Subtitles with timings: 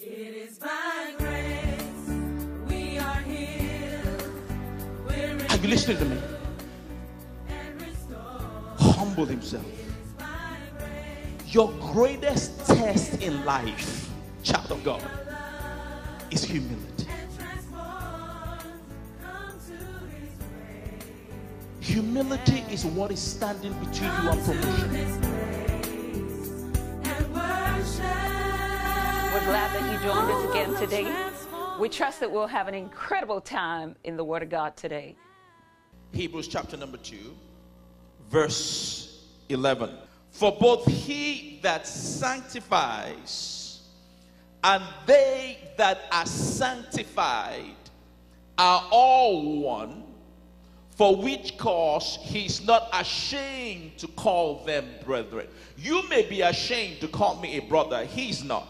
[0.00, 2.08] It is by grace
[2.68, 4.22] we are healed.
[5.04, 6.20] We're you listening to me?
[8.78, 9.64] Humble himself.
[11.46, 14.08] Your greatest test in life,
[14.44, 15.02] child of God,
[16.30, 17.08] is humility.
[17.10, 18.62] And transformed.
[19.20, 19.74] Come to
[20.14, 20.98] his way.
[21.80, 25.27] Humility is what is standing between you and promotion.
[29.38, 31.30] We're glad that you joined us again today.
[31.78, 35.14] We trust that we'll have an incredible time in the Word of God today.
[36.10, 37.16] Hebrews chapter number 2,
[38.28, 39.94] verse 11.
[40.32, 43.82] For both he that sanctifies
[44.64, 47.76] and they that are sanctified
[48.58, 50.02] are all one,
[50.90, 55.46] for which cause he is not ashamed to call them brethren.
[55.76, 58.66] You may be ashamed to call me a brother, he's not.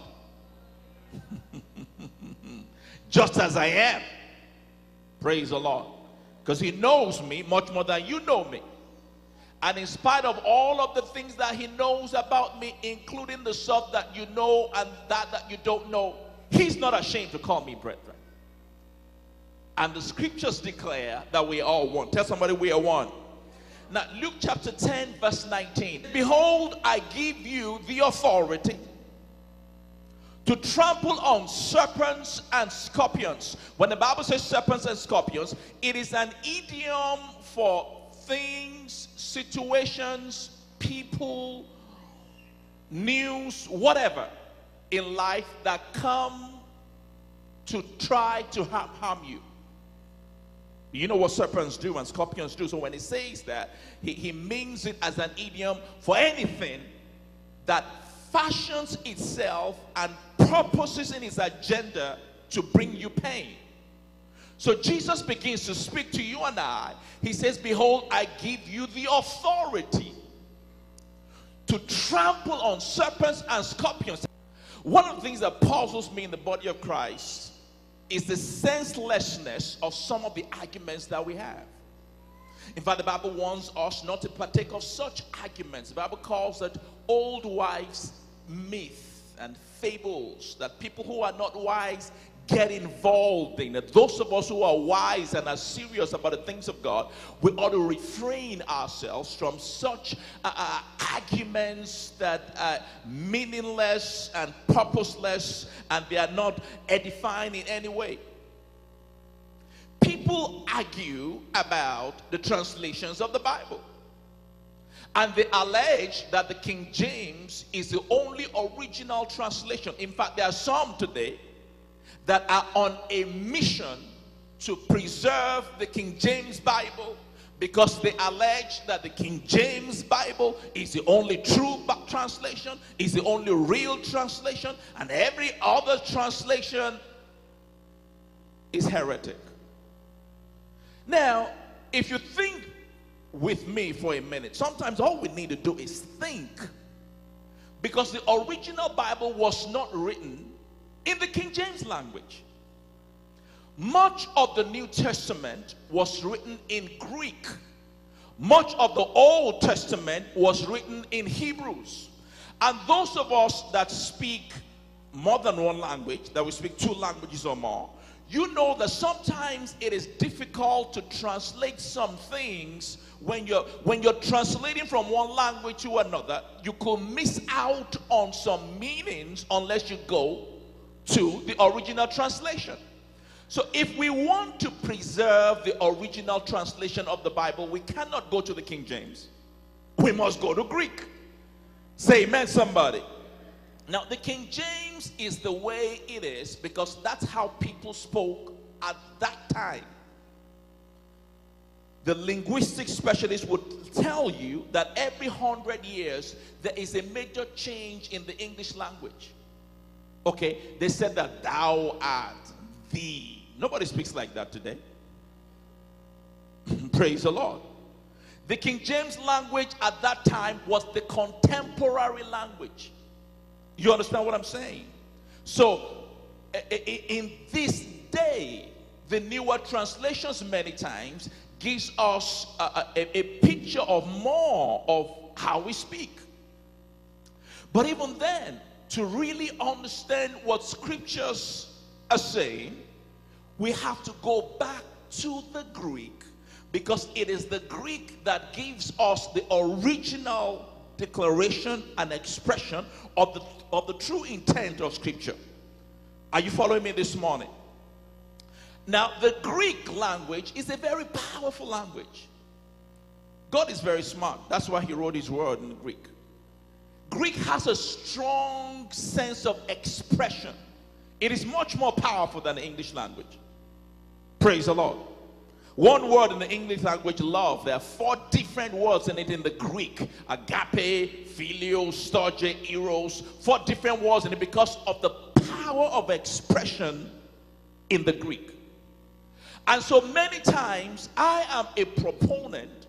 [3.09, 4.03] Just as I am.
[5.20, 5.87] Praise the Lord.
[6.42, 8.62] Because he knows me much more than you know me.
[9.62, 13.53] And in spite of all of the things that he knows about me, including the
[13.53, 16.15] stuff that you know and that that you don't know,
[16.50, 18.15] he's not ashamed to call me brethren.
[19.77, 22.11] And the scriptures declare that we are one.
[22.11, 23.09] Tell somebody we are one.
[23.91, 26.06] Now, Luke chapter 10, verse 19.
[26.12, 28.77] Behold, I give you the authority
[30.48, 33.58] to trample on serpents and scorpions.
[33.77, 41.66] When the Bible says serpents and scorpions, it is an idiom for things, situations, people,
[42.91, 44.26] news, whatever
[44.91, 46.54] in life that come
[47.66, 49.42] to try to harm, harm you.
[50.92, 52.66] You know what serpents do and scorpions do.
[52.69, 56.80] So when he says that, he, he means it as an idiom for anything
[57.66, 57.84] that
[58.33, 62.19] fashions itself and purposes in its agenda
[62.51, 63.55] to bring you pain.
[64.57, 66.95] So Jesus begins to speak to you and I.
[67.23, 70.12] He says, Behold, I give you the authority
[71.67, 74.27] to trample on serpents and scorpions.
[74.83, 77.53] One of the things that puzzles me in the body of Christ
[78.11, 81.65] is the senselessness of some of the arguments that we have.
[82.77, 85.91] In fact, the Bible warns us not to partake of such arguments.
[85.91, 88.12] The Bible calls it old wives'
[88.49, 92.11] myth and fables that people who are not wise
[92.49, 93.75] get involved in.
[93.93, 97.12] Those of us who are wise and are serious about the things of God,
[97.43, 100.81] we ought to refrain ourselves from such uh, uh,
[101.15, 108.19] arguments that are meaningless and purposeless and they are not edifying in any way.
[110.28, 113.81] People argue about the translations of the Bible.
[115.16, 119.94] And they allege that the King James is the only original translation.
[119.99, 121.41] In fact, there are some today
[122.27, 124.00] that are on a mission
[124.61, 127.17] to preserve the King James Bible
[127.59, 133.25] because they allege that the King James Bible is the only true translation, is the
[133.25, 136.97] only real translation, and every other translation
[138.75, 139.38] is heretic.
[141.08, 141.48] Now,
[141.91, 142.69] if you think
[143.32, 146.50] with me for a minute, sometimes all we need to do is think.
[147.80, 150.44] Because the original Bible was not written
[151.06, 152.42] in the King James language.
[153.78, 157.46] Much of the New Testament was written in Greek.
[158.38, 162.10] Much of the Old Testament was written in Hebrews.
[162.60, 164.52] And those of us that speak
[165.12, 167.88] more than one language, that we speak two languages or more,
[168.31, 174.21] you know that sometimes it is difficult to translate some things when you're when you're
[174.21, 176.43] translating from one language to another.
[176.62, 180.47] You could miss out on some meanings unless you go
[181.06, 182.77] to the original translation.
[183.49, 188.43] So if we want to preserve the original translation of the bible we cannot go
[188.43, 189.28] to the king james.
[189.97, 191.06] We must go to greek.
[191.97, 193.03] Say amen somebody
[193.88, 198.52] now, the King James is the way it is because that's how people spoke
[198.82, 199.85] at that time.
[202.05, 208.11] The linguistic specialist would tell you that every hundred years there is a major change
[208.11, 209.31] in the English language.
[210.26, 212.37] Okay, they said that thou art
[212.90, 213.43] thee.
[213.58, 214.76] Nobody speaks like that today.
[216.93, 217.62] Praise the Lord.
[218.49, 222.93] The King James language at that time was the contemporary language.
[223.78, 224.84] You understand what I'm saying?
[225.44, 226.04] So,
[226.70, 228.69] in this day,
[229.08, 231.30] the newer translations many times
[231.60, 236.19] gives us a, a- a picture of more of how we speak.
[237.72, 238.60] But even then,
[238.90, 241.80] to really understand what scriptures
[242.10, 242.76] are saying,
[243.58, 246.25] we have to go back to the Greek
[246.72, 250.68] because it is the Greek that gives us the original
[250.99, 252.85] declaration and expression
[253.17, 253.41] of the,
[253.73, 255.35] of the true intent of scripture.
[256.33, 257.49] Are you following me this morning?
[258.87, 262.29] Now, the Greek language is a very powerful language.
[263.50, 264.41] God is very smart.
[264.50, 266.05] That's why he wrote his word in Greek.
[267.11, 270.55] Greek has a strong sense of expression.
[271.21, 273.39] It is much more powerful than the English language.
[274.39, 274.99] Praise the Lord.
[275.78, 277.64] One word in the English language, love.
[277.64, 283.22] There are four different words in it in the Greek agape, phileo, storge, eros.
[283.42, 285.10] Four different words in it because of the
[285.52, 287.08] power of expression
[287.90, 288.50] in the Greek.
[289.69, 292.88] And so many times I am a proponent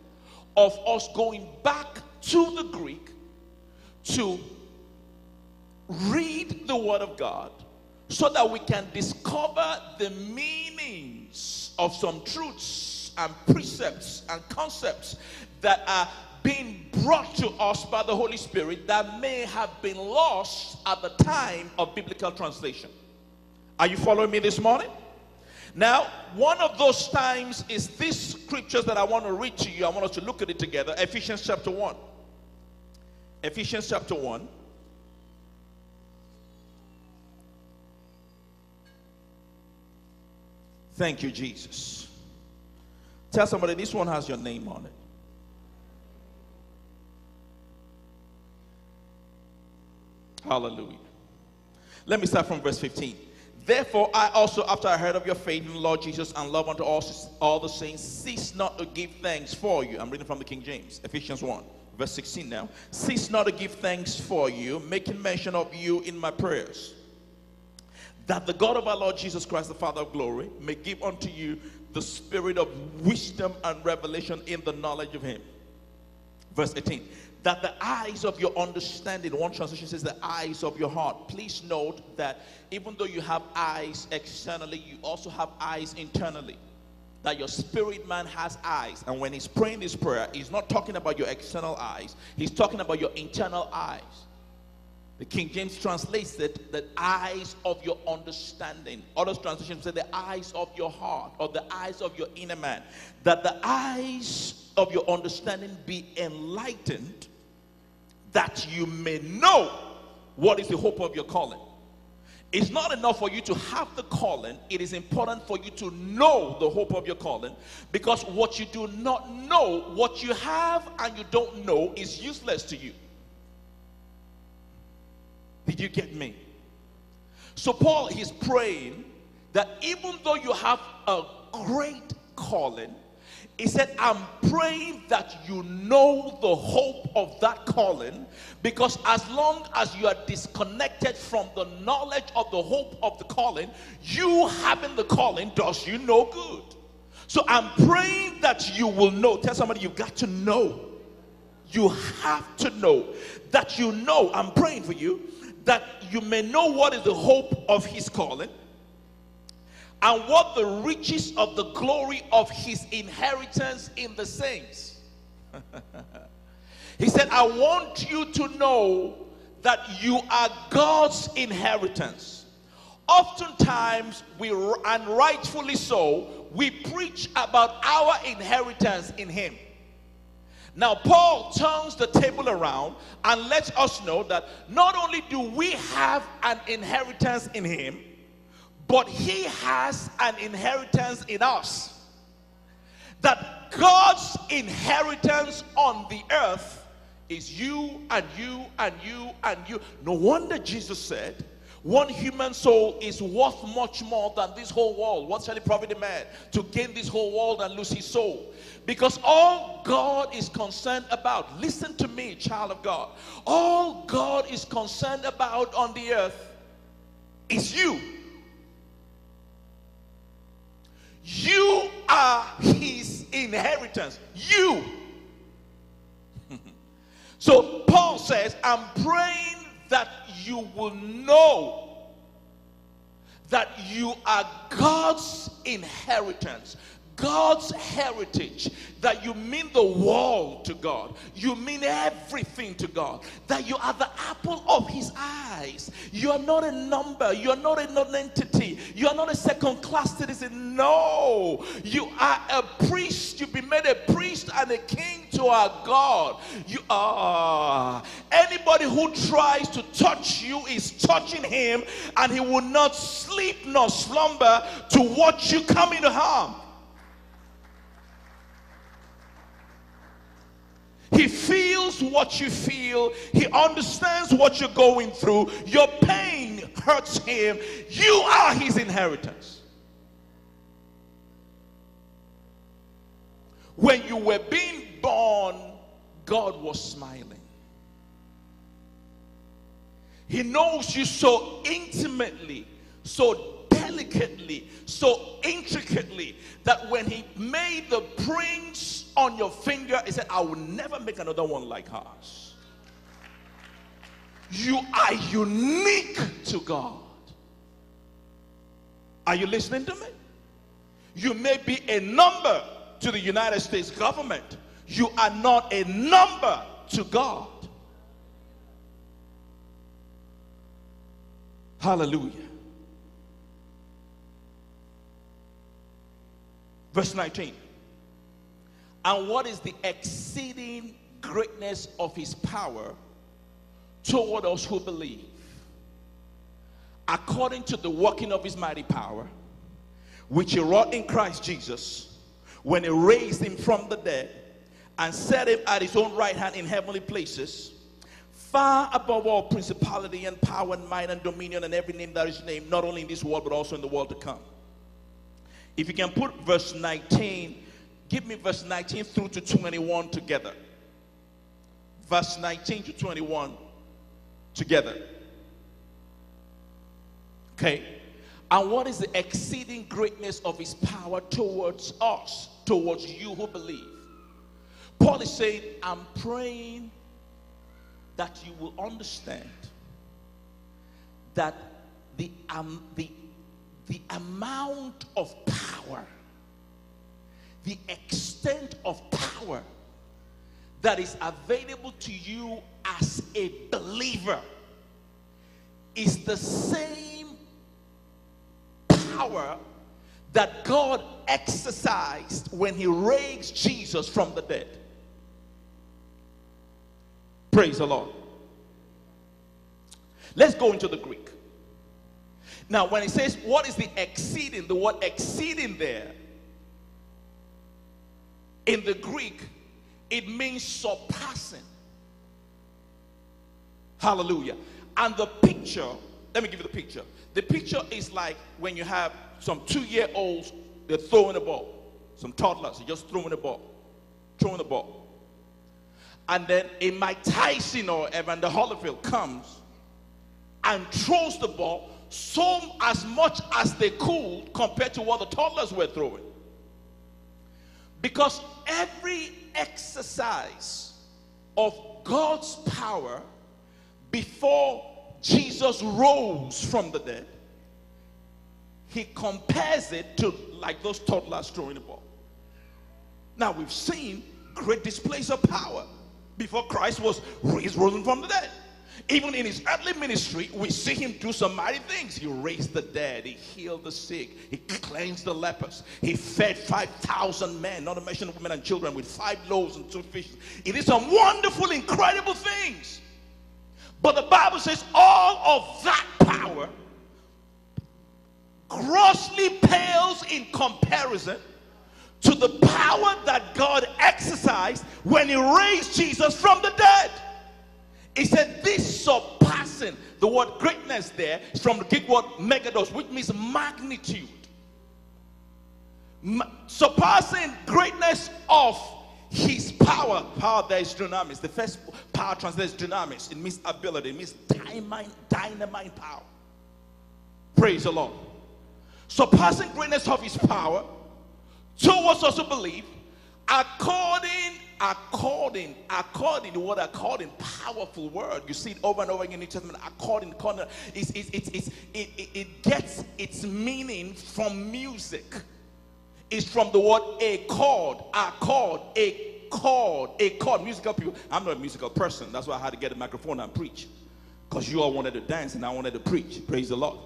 [0.58, 3.12] of us going back to the Greek
[4.06, 4.40] to
[5.88, 7.52] read the Word of God
[8.08, 15.16] so that we can discover the meanings of some truths and precepts and concepts
[15.62, 16.08] that are
[16.44, 21.10] being brought to us by the Holy Spirit that may have been lost at the
[21.24, 22.90] time of biblical translation.
[23.80, 24.90] Are you following me this morning?
[25.74, 29.86] Now, one of those times is this scriptures that I want to read to you.
[29.86, 30.94] I want us to look at it together.
[30.98, 31.96] Ephesians chapter 1.
[33.44, 34.48] Ephesians chapter 1.
[41.00, 42.10] Thank you, Jesus.
[43.32, 44.92] Tell somebody this one has your name on it.
[50.44, 50.98] Hallelujah.
[52.06, 53.16] Let me start from verse 15.
[53.66, 56.68] Therefore, I also, after I heard of your faith in the Lord Jesus and love
[56.68, 57.02] unto all,
[57.40, 60.02] all the saints, cease not to give thanks for you.
[60.02, 61.64] I'm reading from the King James, Ephesians 1,
[61.98, 62.68] verse 16 now.
[62.92, 66.96] Cease not to give thanks for you, making mention of you in my prayers.
[68.30, 71.30] That the God of our Lord Jesus Christ, the Father of glory, may give unto
[71.30, 71.60] you
[71.94, 72.70] the spirit of
[73.02, 75.42] wisdom and revelation in the knowledge of him.
[76.56, 77.10] Verse 18
[77.42, 81.28] that the eyes of your understanding, one translation says the eyes of your heart.
[81.28, 86.58] Please note that even though you have eyes externally, you also have eyes internally.
[87.24, 89.04] That your spirit man has eyes.
[89.08, 92.82] And when he's praying this prayer, he's not talking about your external eyes, he's talking
[92.82, 94.28] about your internal eyes.
[95.20, 99.04] The King James translates it the eyes of your understanding.
[99.18, 102.82] Other translations say the eyes of your heart or the eyes of your inner man.
[103.24, 107.28] That the eyes of your understanding be enlightened
[108.32, 109.98] that you may know
[110.38, 111.60] what is the hope of your calling.
[112.54, 115.92] It's not enough for you to have the calling, it is important for you to
[115.92, 117.56] know the hope of your calling
[117.92, 122.64] because what you do not know, what you have and you don't know, is useless
[122.64, 122.94] to you.
[125.70, 126.36] Did you get me?
[127.54, 129.06] So, Paul, he's praying
[129.54, 131.22] that even though you have a
[131.52, 132.96] great calling,
[133.56, 134.18] he said, I'm
[134.50, 138.26] praying that you know the hope of that calling
[138.64, 143.26] because as long as you are disconnected from the knowledge of the hope of the
[143.26, 143.70] calling,
[144.02, 146.64] you having the calling does you no good.
[147.28, 149.38] So I'm praying that you will know.
[149.38, 150.86] Tell somebody you've got to know.
[151.68, 151.90] You
[152.24, 153.14] have to know
[153.52, 154.32] that you know.
[154.34, 155.30] I'm praying for you
[155.66, 158.50] that you may know what is the hope of his calling
[160.02, 165.00] and what the riches of the glory of his inheritance in the saints.
[166.98, 169.26] he said, I want you to know
[169.62, 172.46] that you are God's inheritance.
[173.08, 179.56] Oftentimes, we, and rightfully so, we preach about our inheritance in him.
[180.80, 182.96] Now, Paul turns the table around
[183.26, 188.00] and lets us know that not only do we have an inheritance in him,
[188.88, 192.06] but he has an inheritance in us.
[193.20, 196.86] That God's inheritance on the earth
[197.28, 199.82] is you and you and you and you.
[200.06, 201.44] No wonder Jesus said,
[201.84, 205.30] one human soul is worth much more than this whole world.
[205.30, 208.54] What shall it profit a man to gain this whole world and lose his soul?
[208.86, 213.10] Because all God is concerned about, listen to me, child of God,
[213.48, 216.48] all God is concerned about on the earth
[217.48, 218.00] is you.
[221.24, 224.20] You are his inheritance.
[224.34, 224.84] You.
[227.40, 229.58] so Paul says, I'm praying
[229.90, 230.10] that
[230.50, 231.86] you will know
[233.50, 236.76] that you are God's inheritance.
[237.16, 238.70] God's heritage,
[239.02, 243.92] that you mean the world to God, you mean everything to God, that you are
[243.92, 245.92] the apple of His eyes.
[246.14, 250.18] You are not a number, you are not a non-entity, you are not a second-class
[250.18, 250.78] citizen.
[250.78, 253.42] No, you are a priest.
[253.42, 254.19] You've been made a priest
[254.68, 256.42] a king to our God.
[256.68, 261.84] You are anybody who tries to touch you is touching Him,
[262.18, 266.56] and He will not sleep nor slumber to watch you come into harm.
[271.12, 273.12] He feels what you feel.
[273.34, 275.52] He understands what you're going through.
[275.66, 277.58] Your pain hurts him.
[277.90, 279.59] You are his inheritance.
[283.80, 285.56] When you were being born,
[286.26, 287.40] God was smiling.
[290.28, 292.68] He knows you so intimately,
[293.04, 300.26] so delicately, so intricately that when he made the prints on your finger, he said,
[300.30, 302.56] I will never make another one like hers.
[304.52, 306.98] You are unique to God.
[309.26, 310.08] Are you listening to me?
[311.16, 312.62] You may be a number
[313.00, 314.58] to the United States government.
[314.88, 317.48] You are not a number to God.
[321.80, 322.34] Hallelujah.
[326.94, 327.54] Verse 19.
[329.06, 332.94] And what is the exceeding greatness of his power
[334.04, 335.26] toward us who believe?
[337.08, 339.28] According to the working of his mighty power,
[340.28, 342.09] which he wrought in Christ Jesus
[342.64, 344.30] when he raised him from the dead
[344.98, 347.72] and set him at his own right hand in heavenly places,
[348.32, 352.44] far above all principality and power and might and dominion and every name that is
[352.44, 354.40] named, not only in this world but also in the world to come.
[355.78, 357.64] If you can put verse 19,
[358.10, 360.54] give me verse 19 through to 21 together.
[362.10, 363.54] Verse 19 to 21
[364.54, 364.96] together.
[367.54, 368.00] Okay.
[368.52, 373.88] And what is the exceeding greatness of his power towards us, towards you who believe?
[374.98, 376.92] Paul is saying, I'm praying
[378.18, 379.50] that you will understand
[381.36, 381.56] that
[382.18, 383.10] the, um, the,
[383.88, 386.06] the amount of power,
[387.64, 389.64] the extent of power
[390.82, 394.40] that is available to you as a believer
[395.96, 397.19] is the same
[399.18, 399.58] power
[400.34, 404.68] that God exercised when he raised Jesus from the dead.
[407.52, 408.10] Praise the Lord.
[410.36, 411.30] Let's go into the Greek.
[412.70, 416.12] Now, when it says what is the exceeding, the word exceeding there
[418.68, 419.42] in the Greek,
[420.12, 421.64] it means surpassing.
[423.98, 424.56] Hallelujah.
[424.96, 425.90] And the picture,
[426.34, 427.04] let me give you the picture.
[427.34, 430.54] The picture is like when you have some two year olds,
[430.88, 431.76] they're throwing a ball.
[432.16, 433.62] Some toddlers, they're just throwing a ball.
[434.40, 435.08] Throwing the ball.
[436.28, 439.62] And then a Mike Tyson or Evander Holyfield comes
[440.64, 445.72] and throws the ball so as much as they could compared to what the toddlers
[445.72, 446.24] were throwing.
[448.02, 450.94] Because every exercise
[451.58, 453.22] of God's power
[454.12, 457.26] before Jesus rose from the dead,
[458.88, 462.04] he compares it to like those toddlers throwing the ball.
[463.38, 464.24] Now we've seen
[464.54, 465.86] great displays of power
[466.38, 468.50] before Christ was raised risen from the dead.
[469.08, 472.18] Even in his earthly ministry, we see him do some mighty things.
[472.18, 477.62] He raised the dead, he healed the sick, he cleansed the lepers, he fed 5,000
[477.62, 480.36] men, not to mention women and children, with five loaves and two fishes.
[480.66, 483.00] He did some wonderful, incredible things.
[484.02, 486.70] But the Bible says all of that power
[488.70, 491.38] grossly pales in comparison
[492.22, 497.12] to the power that God exercised when he raised Jesus from the dead.
[498.16, 503.08] He said, This surpassing, the word greatness there is from the Greek word megethos, which
[503.08, 504.28] means magnitude.
[506.22, 508.78] Ma- surpassing greatness of
[509.30, 510.24] his power.
[510.38, 511.40] Power there is dunamis.
[511.40, 511.80] The first
[512.14, 513.32] power translates dunamis.
[513.32, 516.22] It means ability, it means dynamite, dynamite power.
[517.56, 518.14] Praise the Lord.
[519.08, 520.84] Surpassing greatness of his power
[521.78, 522.86] towards us who believe,
[523.48, 528.44] according, according, according, the word according, powerful word.
[528.48, 529.80] You see it over and over again in the Testament.
[529.86, 535.26] According, according, it's, it's, it's, it, it, it gets its meaning from music.
[536.32, 540.12] Is from the word a chord, a chord, a chord.
[540.20, 540.64] A chord.
[540.64, 541.16] Musical people.
[541.32, 542.32] I'm not a musical person.
[542.32, 543.88] That's why I had to get a microphone and preach.
[544.50, 546.42] Because you all wanted to dance and I wanted to preach.
[546.48, 546.98] Praise the Lord.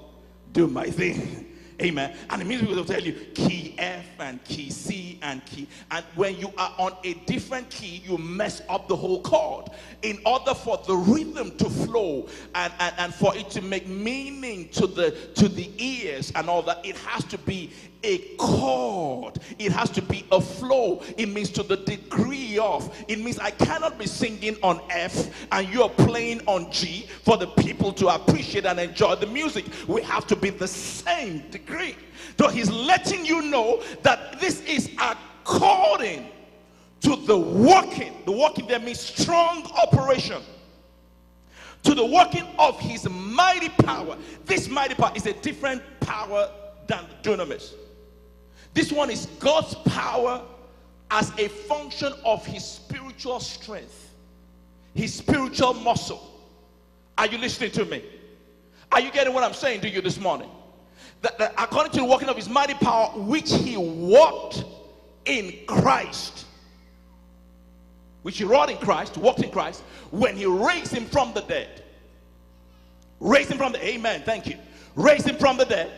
[0.52, 1.50] Do my thing.
[1.82, 2.16] Amen.
[2.30, 5.68] And the music will tell you key F and key C and key.
[5.92, 9.70] And when you are on a different key, you mess up the whole chord.
[10.02, 14.70] In order for the rhythm to flow and, and, and for it to make meaning
[14.70, 17.72] to the to the ears and all that, it has to be
[18.04, 19.40] a chord.
[19.58, 21.02] It has to be a flow.
[21.18, 22.94] It means to the degree of.
[23.08, 27.48] It means I cannot be singing on F and you're playing on G for the
[27.48, 29.66] people to appreciate and enjoy the music.
[29.88, 31.96] We have to be the same degree.
[32.38, 36.30] So he's letting you know that this is according
[37.02, 38.14] to the working.
[38.26, 40.42] The working there means strong operation
[41.84, 44.18] to the working of his mighty power.
[44.46, 46.50] This mighty power is a different power
[46.88, 47.74] than the dunamis.
[48.74, 50.42] This one is God's power
[51.12, 54.12] as a function of his spiritual strength,
[54.96, 56.42] his spiritual muscle.
[57.18, 58.04] Are you listening to me?
[58.92, 60.50] Are you getting what I'm saying to you this morning?
[61.24, 64.64] That, that according to the working of his mighty power, which he worked
[65.26, 66.46] in Christ,
[68.22, 71.82] which he wrought in Christ, walked in Christ, when he raised him from the dead.
[73.20, 74.22] Raised him from the Amen.
[74.26, 74.58] Thank you.
[74.96, 75.92] Raised him from the dead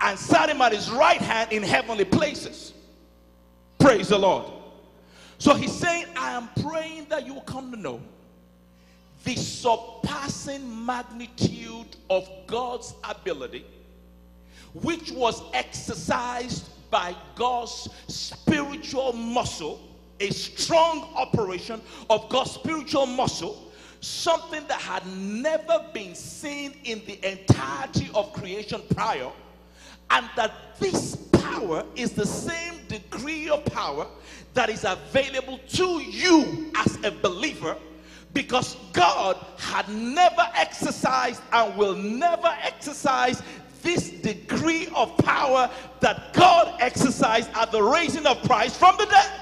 [0.00, 2.72] and sat him at his right hand in heavenly places.
[3.78, 4.52] Praise the Lord.
[5.38, 8.00] So he's saying, I am praying that you will come to know
[9.22, 13.64] the surpassing magnitude of God's ability,
[14.82, 19.80] which was exercised by God's spiritual muscle,
[20.20, 21.80] a strong operation
[22.10, 23.70] of God's spiritual muscle,
[24.00, 29.30] something that had never been seen in the entirety of creation prior
[30.10, 34.06] and that this power is the same degree of power
[34.54, 37.76] that is available to you as a believer
[38.34, 43.42] because God had never exercised and will never exercise
[43.82, 45.70] this degree of power
[46.00, 49.32] that God exercised at the raising of Christ from the dead.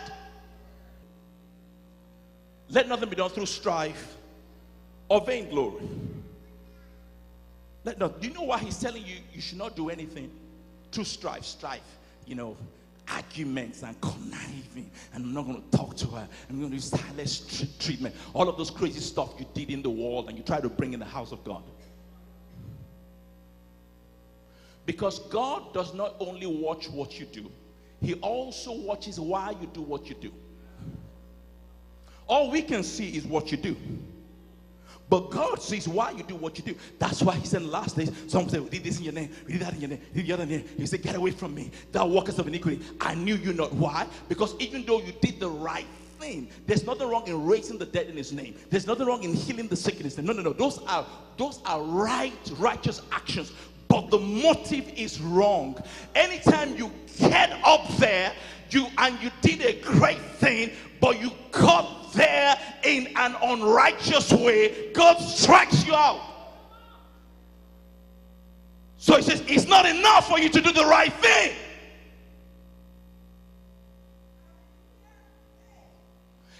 [2.68, 4.16] Let nothing be done through strife
[5.08, 5.82] or vainglory.
[7.84, 10.30] Let not, do you know why he's telling you you should not do anything?
[10.96, 11.96] through strife, strife,
[12.26, 12.56] you know,
[13.08, 16.26] arguments and conniving, and I'm not going to talk to her.
[16.48, 18.14] I'm going to do silent treatment.
[18.32, 20.94] All of those crazy stuff you did in the world and you try to bring
[20.94, 21.62] in the house of God.
[24.86, 27.50] Because God does not only watch what you do,
[28.00, 30.32] He also watches why you do what you do.
[32.28, 33.76] All we can see is what you do.
[35.08, 36.74] But God sees why you do what you do.
[36.98, 39.54] That's why He said last days, some say, We did this in your name, we
[39.54, 40.64] did that in your name, did the other name.
[40.76, 42.80] He said, Get away from me, thou workers of iniquity.
[43.00, 43.72] I knew you not.
[43.74, 44.06] Why?
[44.28, 45.86] Because even though you did the right
[46.20, 48.54] thing, there's nothing wrong in raising the dead in his name.
[48.70, 50.26] There's nothing wrong in healing the sick in his name.
[50.26, 50.52] No, no, no.
[50.52, 53.52] Those are those are right, righteous actions.
[53.88, 55.78] But the motive is wrong.
[56.14, 58.32] Anytime you get up there,
[58.70, 60.70] you and you did a great thing,
[61.00, 66.20] but you got there in an unrighteous way, God strikes you out.
[68.98, 71.54] So he says, it's not enough for you to do the right thing.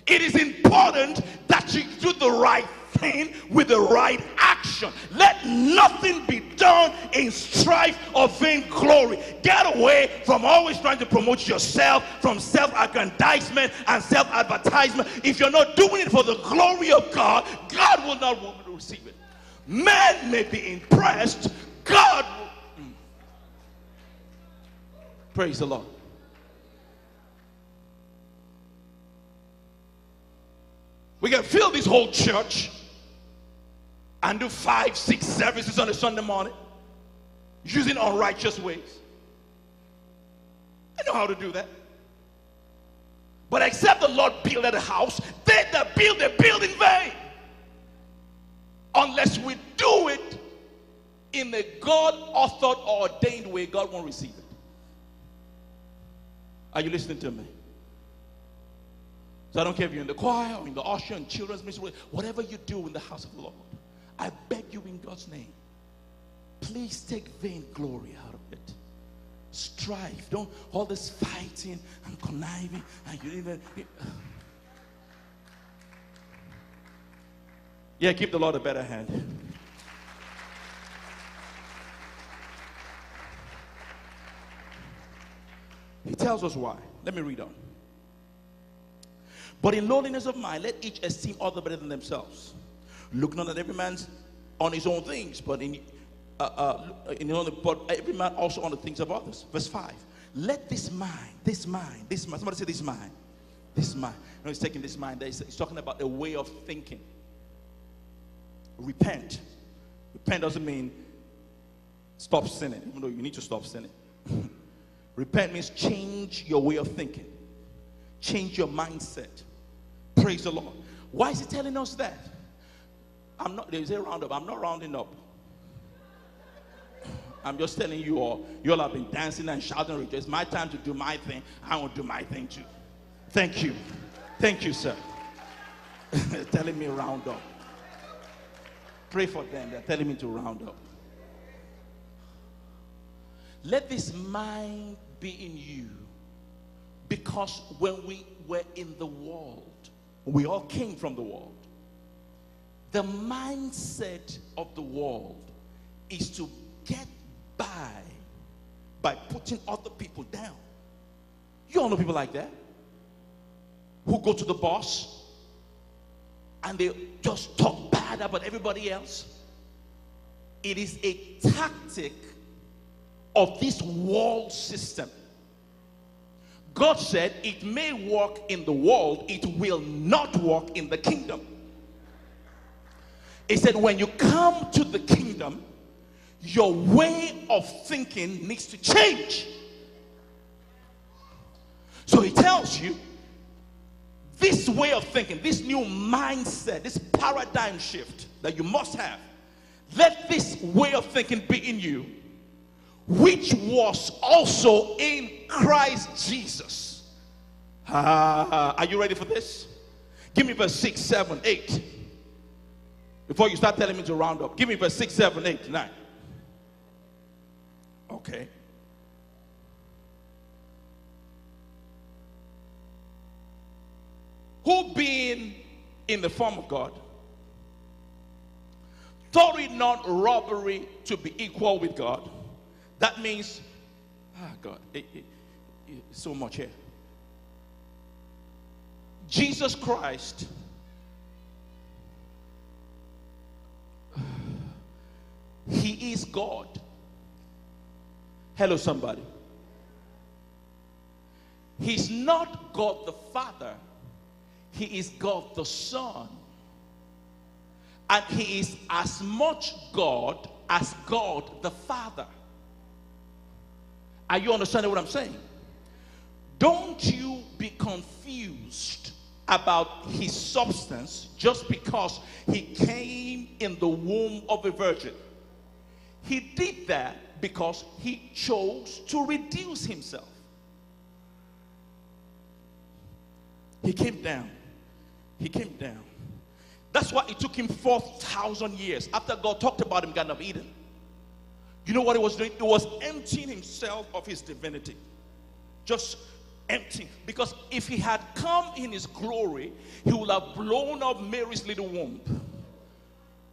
[0.07, 2.67] It is important that you do the right
[2.99, 4.93] thing with the right action.
[5.15, 9.19] Let nothing be done in strife or vainglory.
[9.43, 15.09] Get away from always trying to promote yourself, from self aggrandizement and self advertisement.
[15.25, 18.75] If you're not doing it for the glory of God, God will not want to
[18.75, 19.15] receive it.
[19.67, 21.51] Man may be impressed,
[21.85, 22.85] God will.
[22.85, 22.93] Mm.
[25.35, 25.87] Praise the Lord.
[31.21, 32.71] We can fill this whole church
[34.27, 36.53] and do five, six services on a Sunday morning
[37.65, 38.99] using unrighteous ways.
[40.99, 41.69] I know how to do that.
[43.49, 47.13] But except the Lord build a house, they that build, they build in vain.
[48.97, 50.39] Unless we do it
[51.33, 54.45] in a God authored or ordained way, God won't receive it.
[56.73, 57.47] Are you listening to me?
[59.53, 61.93] So I don't care if you're in the choir or in the usher children's ministry,
[62.11, 63.55] whatever you do in the house of the Lord,
[64.19, 65.53] I beg you in God's name,
[66.61, 68.73] please take vain glory out of it.
[69.51, 73.61] Strife, don't all this fighting and conniving and you even.
[77.99, 79.39] Yeah, give the Lord a better hand.
[86.05, 86.77] He tells us why.
[87.05, 87.55] Let me read on.
[89.63, 92.55] But in lowliness of mind, let each esteem other better than themselves.
[93.13, 94.09] Look not at every man's
[94.61, 95.81] on his own things, but in,
[96.41, 97.29] uh, uh, in
[97.63, 99.47] but every man also on the things of others.
[99.53, 99.95] Verse five.
[100.35, 102.41] Let this mind, this mind, this mind.
[102.41, 103.11] Somebody say this mind,
[103.75, 104.17] this mind.
[104.45, 105.23] No, he's taking this mind.
[105.23, 107.01] He's, he's talking about a way of thinking.
[108.77, 109.41] Repent.
[110.13, 110.93] Repent doesn't mean
[112.19, 113.91] stop sinning, even though you need to stop sinning.
[115.17, 117.25] Repent means change your way of thinking,
[118.21, 119.43] change your mindset.
[120.17, 120.75] Praise the Lord.
[121.13, 122.19] Why is he telling us that?
[123.39, 124.33] I'm not, there's a roundup.
[124.33, 125.15] I'm not rounding up.
[127.45, 130.09] I'm just telling you all, you all have been dancing and shouting.
[130.11, 131.43] It's my time to do my thing.
[131.65, 132.65] I will do my thing too.
[133.31, 133.73] Thank you.
[134.41, 134.97] Thank you, sir.
[136.51, 137.41] telling me round up.
[139.11, 139.71] Pray for them.
[139.71, 140.77] They're telling me to round up.
[143.63, 145.89] Let this mind be in you.
[147.09, 149.91] Because when we were in the world,
[150.25, 151.56] we all came from the world.
[152.97, 155.51] The mindset of the world
[156.09, 156.49] is to
[156.87, 157.07] get
[157.59, 157.93] by
[159.03, 160.57] by putting other people down.
[161.69, 162.51] You all know people like that
[164.07, 165.25] who go to the boss
[166.65, 169.43] and they just talk bad about everybody else.
[170.63, 172.15] It is a tactic
[173.35, 175.11] of this world system.
[176.73, 181.47] God said it may work in the world, it will not work in the kingdom.
[183.49, 185.63] He said, when you come to the kingdom,
[186.43, 189.47] your way of thinking needs to change.
[192.07, 192.97] So he tells you
[194.39, 199.19] this way of thinking, this new mindset, this paradigm shift that you must have,
[199.97, 202.07] let this way of thinking be in you,
[203.07, 207.13] which was also in Christ Jesus.
[207.89, 209.69] Ah, are you ready for this?
[210.35, 211.83] Give me verse 6, 7, 8.
[213.29, 215.91] Before you start telling me to round up, give me verse 6, 7, 8, 9.
[218.11, 218.49] Okay.
[224.65, 225.55] Who being
[226.09, 226.93] in the form of God,
[229.33, 232.29] thought it not robbery to be equal with God.
[233.01, 233.61] That means,
[234.39, 235.25] ah, God, it, it,
[235.89, 236.71] it- so much here.
[239.29, 240.47] Jesus Christ
[245.97, 246.69] He is God.
[248.55, 249.23] Hello, somebody.
[251.81, 253.75] He's not God the Father,
[254.73, 256.29] He is God the Son.
[258.09, 262.27] And He is as much God as God the Father.
[264.29, 265.35] Are you understanding what I'm saying?
[266.59, 269.13] Don't you be confused
[269.49, 275.15] about his substance just because he came in the womb of a virgin.
[276.27, 280.29] He did that because he chose to reduce himself.
[283.83, 284.51] He came down.
[285.39, 286.03] He came down.
[286.93, 290.67] That's why it took him 4,000 years after God talked about him, Garden of Eden.
[291.85, 292.51] You know what he was doing?
[292.57, 294.97] He was emptying himself of his divinity.
[295.85, 296.17] Just
[296.69, 297.09] empty.
[297.27, 299.73] Because if he had come in his glory,
[300.05, 302.21] he would have blown up Mary's little womb.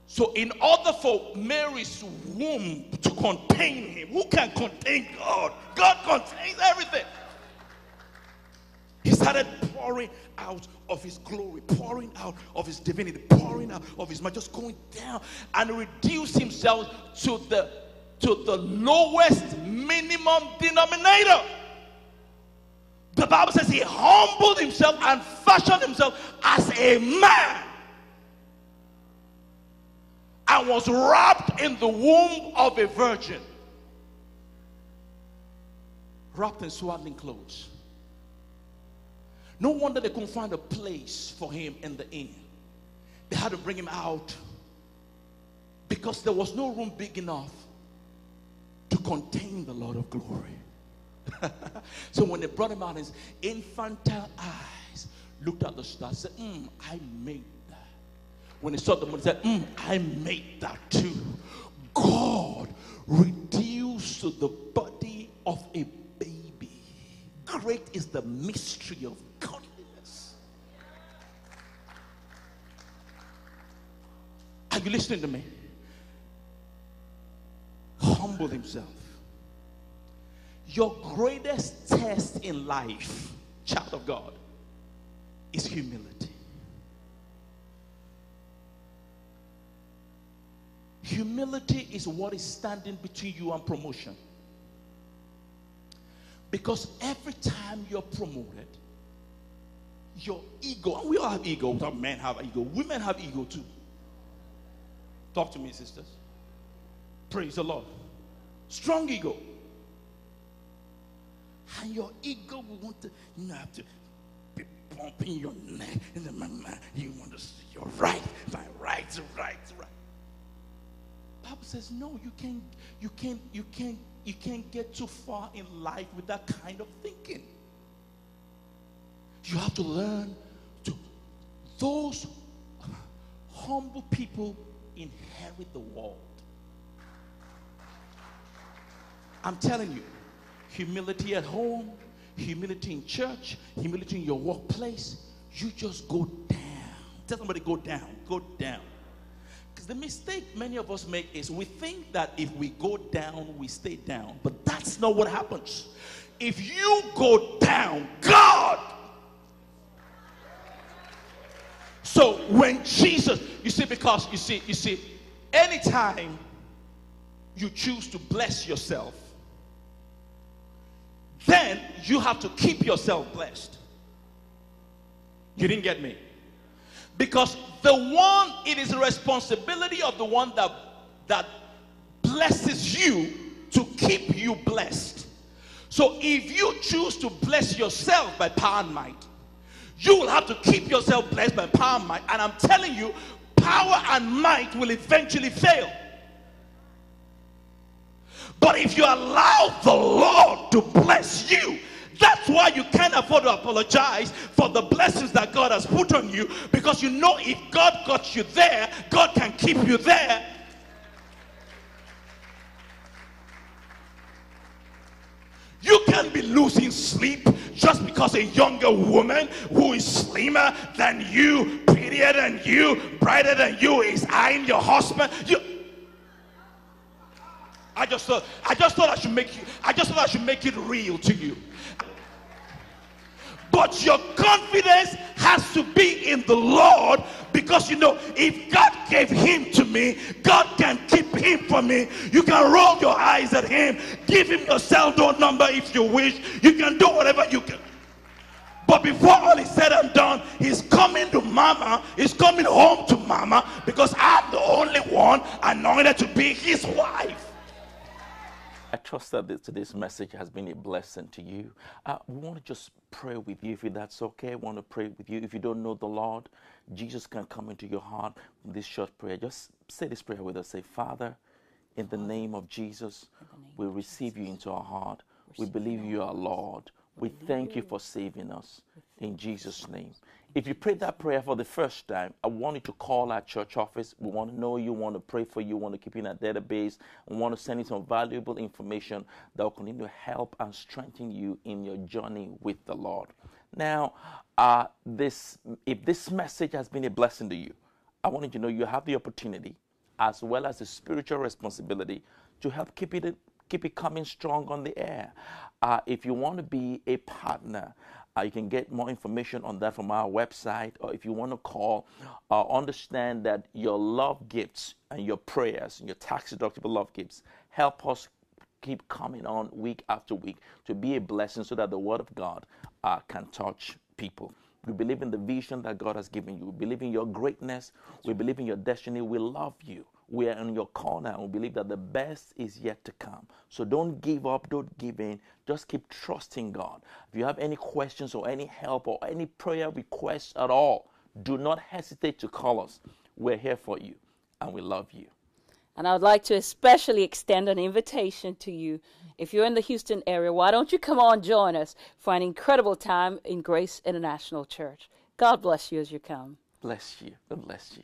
[0.07, 2.03] So, in order for Mary's
[2.35, 5.53] womb to contain him, who can contain God?
[5.75, 7.05] God contains everything.
[9.03, 14.09] He started pouring out of his glory, pouring out of his divinity, pouring out of
[14.09, 15.21] his might, just going down
[15.53, 16.89] and reduce himself
[17.21, 17.69] to the
[18.19, 21.41] to the lowest minimum denominator.
[23.15, 27.63] The Bible says he humbled himself and fashioned himself as a man
[30.67, 33.41] was wrapped in the womb of a virgin.
[36.36, 37.69] Wrapped in swaddling clothes.
[39.60, 42.36] No wonder they couldn't find a place for him in the inn.
[43.30, 44.36] They had to bring him out
[45.88, 47.52] because there was no room big enough
[48.89, 50.58] to contain the Lord of glory.
[52.12, 55.08] so when they brought him out, his infantile eyes
[55.45, 57.43] looked at the stars, and said, "Hmm, I made.
[58.63, 61.13] When he saw the moon, he said, "Hmm, I made that too.
[61.93, 62.73] God
[63.06, 65.84] reduced to the body of a
[66.17, 66.71] baby.
[67.43, 70.36] Great is the mystery of godliness.
[74.71, 75.43] Are you listening to me?
[77.97, 78.88] Humble himself
[80.67, 83.34] Your greatest test in life,
[83.65, 84.34] child of God,
[85.52, 86.22] is humility.
[91.03, 94.15] Humility is what is standing between you and promotion.
[96.49, 98.67] Because every time you're promoted,
[100.17, 103.63] your ego, and we all have ego, men have ego, women have ego too.
[105.33, 106.05] Talk to me, sisters.
[107.29, 107.85] Praise the Lord.
[108.69, 109.35] Strong ego.
[111.81, 113.83] And your ego will want to, you know, have to
[114.55, 114.63] be
[114.95, 115.97] pumping your neck.
[116.95, 118.21] You want to see you're right,
[118.53, 119.87] my right, right, right.
[121.43, 122.63] Bible says, no, you can't,
[123.01, 126.88] you can't, you can't, you can't get too far in life with that kind of
[127.01, 127.43] thinking.
[129.43, 130.36] You have to learn
[130.86, 130.93] to
[131.77, 132.27] those
[133.51, 134.56] humble people
[134.95, 136.17] inherit the world.
[139.43, 140.03] I'm telling you,
[140.69, 141.91] humility at home,
[142.38, 145.17] humility in church, humility in your workplace,
[145.51, 146.60] you just go down.
[147.27, 148.79] Tell somebody, go down, go down.
[149.83, 153.53] Because the mistake many of us make is we think that if we go down,
[153.57, 154.39] we stay down.
[154.41, 155.87] But that's not what happens.
[156.39, 158.79] If you go down, God.
[162.01, 165.01] So when Jesus, you see, because you see, you see,
[165.51, 166.39] anytime
[167.57, 169.13] you choose to bless yourself,
[171.45, 173.77] then you have to keep yourself blessed.
[175.57, 176.17] You didn't get me?
[177.17, 180.71] Because the one, it is the responsibility of the one that
[181.27, 181.45] that
[182.21, 183.31] blesses you
[183.71, 185.27] to keep you blessed.
[185.89, 189.27] So if you choose to bless yourself by power and might,
[189.99, 192.23] you will have to keep yourself blessed by power and might.
[192.29, 193.13] And I'm telling you,
[193.55, 195.91] power and might will eventually fail.
[198.59, 201.79] But if you allow the Lord to bless you,
[202.23, 206.29] that's why you can't afford to apologize for the blessings that God has put on
[206.29, 210.45] you because you know if God got you there, God can keep you there.
[215.81, 221.81] You can't be losing sleep just because a younger woman who is slimmer than you,
[221.88, 225.29] prettier than you, brighter than you is eyeing your husband.
[225.45, 225.57] You,
[227.97, 230.45] I just thought I just thought I should make you I just thought I should
[230.45, 231.57] make it real to you.
[233.73, 239.31] But your confidence has to be in the Lord because you know if God gave
[239.31, 242.07] him to me, God can keep him for me.
[242.31, 246.03] You can roll your eyes at him, give him your cell door number if you
[246.03, 246.39] wish.
[246.62, 247.79] You can do whatever you can.
[248.88, 253.17] But before all is said and done, he's coming to mama, he's coming home to
[253.17, 257.42] mama because I'm the only one anointed to be his wife.
[258.93, 261.71] I trust that this, today's message has been a blessing to you.
[262.06, 264.51] Uh, we want to just pray with you if that's okay.
[264.51, 265.39] I want to pray with you.
[265.39, 266.47] If you don't know the Lord,
[266.93, 269.36] Jesus can come into your heart with this short prayer.
[269.36, 270.67] Just say this prayer with us.
[270.67, 271.36] Say, Father,
[271.97, 273.29] in the name of Jesus,
[273.77, 275.23] we receive you into our heart.
[275.58, 276.91] We believe you are Lord.
[277.17, 278.82] We thank you for saving us.
[279.17, 280.12] In Jesus' name.
[280.55, 283.41] If you prayed that prayer for the first time, I want you to call our
[283.41, 284.13] church office.
[284.19, 286.27] We want to know you, want to pray for you, want to keep you in
[286.27, 290.55] a database, and want to send you some valuable information that will continue to help
[290.59, 293.29] and strengthen you in your journey with the Lord.
[293.75, 294.13] Now,
[294.59, 297.73] uh, this if this message has been a blessing to you,
[298.23, 299.75] I want you to know you have the opportunity,
[300.19, 302.21] as well as the spiritual responsibility,
[302.61, 303.35] to help keep it
[303.73, 305.33] keep it coming strong on the air.
[305.81, 307.91] Uh, if you want to be a partner,
[308.38, 311.51] uh, you can get more information on that from our website, or if you want
[311.51, 312.05] to call,
[312.51, 317.41] uh, understand that your love gifts and your prayers and your tax deductible love gifts
[317.69, 318.27] help us
[318.83, 322.33] keep coming on week after week to be a blessing so that the Word of
[322.36, 322.67] God
[323.03, 324.53] uh, can touch people.
[324.86, 326.65] We believe in the vision that God has given you.
[326.65, 327.91] We believe in your greatness.
[328.23, 329.21] We believe in your destiny.
[329.21, 330.05] We love you.
[330.29, 333.47] We are in your corner and we believe that the best is yet to come.
[333.69, 335.39] So don't give up, don't give in.
[335.67, 337.01] Just keep trusting God.
[337.31, 341.12] If you have any questions or any help or any prayer requests at all,
[341.43, 342.99] do not hesitate to call us.
[343.38, 344.15] We're here for you
[344.62, 345.27] and we love you.
[345.95, 348.99] And I would like to especially extend an invitation to you.
[349.38, 352.41] If you're in the Houston area, why don't you come on join us for an
[352.41, 355.09] incredible time in Grace International Church?
[355.38, 356.57] God bless you as you come.
[356.81, 357.33] Bless you.
[357.49, 358.03] God bless you.